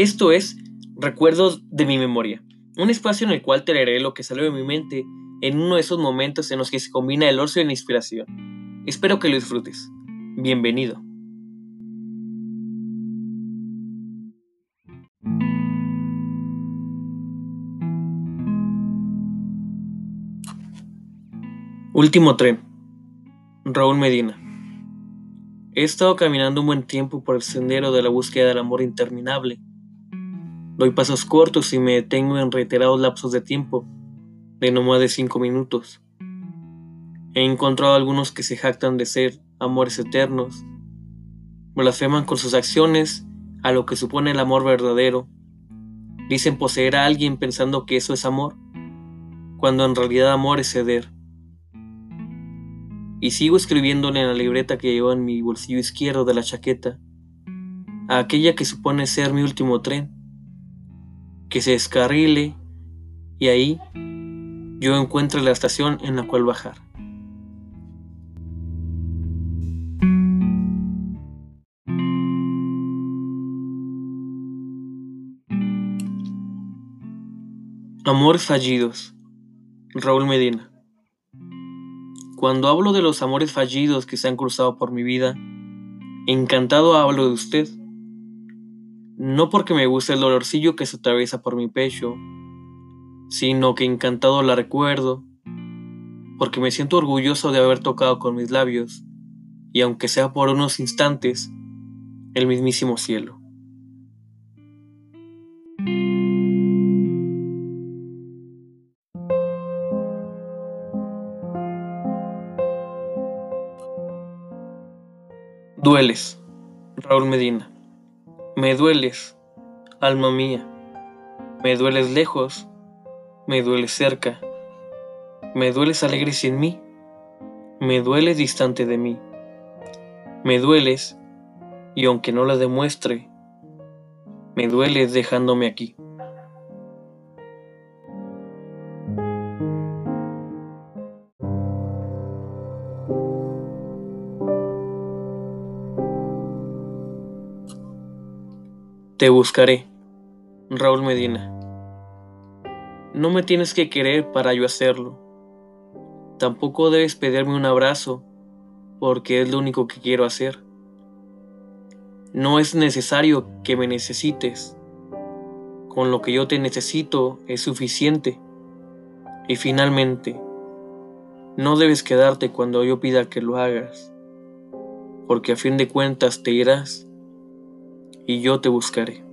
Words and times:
Esto 0.00 0.32
es 0.32 0.56
Recuerdos 0.96 1.62
de 1.68 1.84
mi 1.84 1.98
memoria, 1.98 2.42
un 2.78 2.88
espacio 2.88 3.26
en 3.26 3.34
el 3.34 3.42
cual 3.42 3.66
te 3.66 3.74
leeré 3.74 4.00
lo 4.00 4.14
que 4.14 4.22
salió 4.22 4.44
de 4.44 4.50
mi 4.50 4.62
mente 4.62 5.04
en 5.42 5.60
uno 5.60 5.74
de 5.74 5.82
esos 5.82 5.98
momentos 5.98 6.50
en 6.50 6.56
los 6.58 6.70
que 6.70 6.80
se 6.80 6.90
combina 6.90 7.28
el 7.28 7.38
ocio 7.38 7.60
y 7.60 7.66
la 7.66 7.72
inspiración. 7.72 8.24
Espero 8.86 9.18
que 9.18 9.28
lo 9.28 9.34
disfrutes. 9.34 9.90
Bienvenido. 10.38 11.02
Último 21.92 22.36
tren. 22.36 22.60
Raúl 23.66 23.98
Medina. 23.98 24.40
He 25.74 25.84
estado 25.84 26.16
caminando 26.16 26.62
un 26.62 26.68
buen 26.68 26.84
tiempo 26.84 27.22
por 27.22 27.36
el 27.36 27.42
sendero 27.42 27.92
de 27.92 28.02
la 28.02 28.08
búsqueda 28.08 28.48
del 28.48 28.56
amor 28.56 28.80
interminable. 28.80 29.60
Doy 30.80 30.92
pasos 30.92 31.26
cortos 31.26 31.74
y 31.74 31.78
me 31.78 31.92
detengo 31.92 32.38
en 32.38 32.50
reiterados 32.50 32.98
lapsos 32.98 33.32
de 33.32 33.42
tiempo, 33.42 33.86
de 34.60 34.72
no 34.72 34.82
más 34.82 34.98
de 34.98 35.10
cinco 35.10 35.38
minutos. 35.38 36.00
He 37.34 37.44
encontrado 37.44 37.92
algunos 37.92 38.32
que 38.32 38.42
se 38.42 38.56
jactan 38.56 38.96
de 38.96 39.04
ser 39.04 39.42
amores 39.58 39.98
eternos, 39.98 40.64
blasfeman 41.74 42.24
con 42.24 42.38
sus 42.38 42.54
acciones 42.54 43.26
a 43.62 43.72
lo 43.72 43.84
que 43.84 43.94
supone 43.94 44.30
el 44.30 44.40
amor 44.40 44.64
verdadero. 44.64 45.28
Dicen 46.30 46.56
poseer 46.56 46.96
a 46.96 47.04
alguien 47.04 47.36
pensando 47.36 47.84
que 47.84 47.98
eso 47.98 48.14
es 48.14 48.24
amor, 48.24 48.56
cuando 49.58 49.84
en 49.84 49.94
realidad 49.94 50.32
amor 50.32 50.60
es 50.60 50.72
ceder 50.72 51.10
y 53.20 53.32
sigo 53.32 53.58
escribiéndole 53.58 54.22
en 54.22 54.28
la 54.28 54.32
libreta 54.32 54.78
que 54.78 54.94
llevo 54.94 55.12
en 55.12 55.26
mi 55.26 55.42
bolsillo 55.42 55.78
izquierdo 55.78 56.24
de 56.24 56.32
la 56.32 56.42
chaqueta, 56.42 56.98
a 58.08 58.16
aquella 58.16 58.54
que 58.54 58.64
supone 58.64 59.06
ser 59.06 59.34
mi 59.34 59.42
último 59.42 59.82
tren, 59.82 60.19
que 61.50 61.60
se 61.60 61.72
descarrile 61.72 62.54
y 63.38 63.48
ahí 63.48 63.80
yo 64.80 64.96
encuentro 64.96 65.40
la 65.42 65.50
estación 65.50 65.98
en 66.02 66.16
la 66.16 66.22
cual 66.22 66.44
bajar. 66.44 66.76
Amores 78.06 78.44
fallidos. 78.44 79.14
Raúl 79.94 80.26
Medina. 80.26 80.70
Cuando 82.36 82.68
hablo 82.68 82.92
de 82.92 83.02
los 83.02 83.22
amores 83.22 83.52
fallidos 83.52 84.06
que 84.06 84.16
se 84.16 84.28
han 84.28 84.36
cruzado 84.36 84.78
por 84.78 84.92
mi 84.92 85.02
vida, 85.02 85.34
encantado 86.26 86.96
hablo 86.96 87.26
de 87.26 87.32
usted. 87.32 87.68
No 89.22 89.50
porque 89.50 89.74
me 89.74 89.84
guste 89.84 90.14
el 90.14 90.20
dolorcillo 90.20 90.76
que 90.76 90.86
se 90.86 90.96
atraviesa 90.96 91.42
por 91.42 91.54
mi 91.54 91.68
pecho, 91.68 92.14
sino 93.28 93.74
que 93.74 93.84
encantado 93.84 94.42
la 94.42 94.56
recuerdo, 94.56 95.22
porque 96.38 96.58
me 96.58 96.70
siento 96.70 96.96
orgulloso 96.96 97.52
de 97.52 97.58
haber 97.58 97.80
tocado 97.80 98.18
con 98.18 98.34
mis 98.34 98.50
labios, 98.50 99.04
y 99.74 99.82
aunque 99.82 100.08
sea 100.08 100.32
por 100.32 100.48
unos 100.48 100.80
instantes, 100.80 101.52
el 102.32 102.46
mismísimo 102.46 102.96
cielo. 102.96 103.38
Dueles, 115.76 116.42
Raúl 116.96 117.26
Medina. 117.26 117.70
Me 118.60 118.74
dueles, 118.74 119.38
alma 120.00 120.30
mía. 120.30 120.68
Me 121.64 121.76
dueles 121.76 122.10
lejos, 122.10 122.68
me 123.46 123.62
dueles 123.62 123.90
cerca. 123.90 124.38
Me 125.54 125.72
dueles 125.72 126.02
alegre 126.02 126.32
sin 126.32 126.60
mí, 126.60 126.78
me 127.80 128.02
dueles 128.02 128.36
distante 128.36 128.84
de 128.84 128.98
mí. 128.98 129.18
Me 130.44 130.58
dueles, 130.58 131.18
y 131.94 132.04
aunque 132.04 132.32
no 132.32 132.44
la 132.44 132.58
demuestre, 132.58 133.30
me 134.54 134.68
dueles 134.68 135.14
dejándome 135.14 135.66
aquí. 135.66 135.96
Te 149.20 149.28
buscaré, 149.28 149.86
Raúl 150.70 151.02
Medina. 151.02 151.52
No 153.12 153.28
me 153.28 153.42
tienes 153.42 153.74
que 153.74 153.90
querer 153.90 154.32
para 154.32 154.54
yo 154.54 154.64
hacerlo. 154.64 155.18
Tampoco 156.38 156.88
debes 156.88 157.16
pedirme 157.16 157.54
un 157.54 157.66
abrazo, 157.66 158.22
porque 158.98 159.42
es 159.42 159.50
lo 159.50 159.58
único 159.58 159.86
que 159.86 160.00
quiero 160.00 160.24
hacer. 160.24 160.60
No 162.32 162.58
es 162.58 162.74
necesario 162.74 163.46
que 163.62 163.76
me 163.76 163.86
necesites. 163.86 164.74
Con 165.90 166.10
lo 166.10 166.22
que 166.22 166.32
yo 166.32 166.48
te 166.48 166.58
necesito 166.58 167.40
es 167.46 167.60
suficiente. 167.60 168.40
Y 169.48 169.56
finalmente, 169.56 170.40
no 171.58 171.76
debes 171.76 172.02
quedarte 172.02 172.52
cuando 172.52 172.84
yo 172.84 173.00
pida 173.00 173.28
que 173.28 173.42
lo 173.42 173.58
hagas, 173.58 174.14
porque 175.26 175.52
a 175.52 175.56
fin 175.56 175.76
de 175.76 175.88
cuentas 175.88 176.42
te 176.42 176.52
irás 176.52 177.06
y 178.30 178.40
yo 178.42 178.60
te 178.60 178.68
buscaré. 178.68 179.29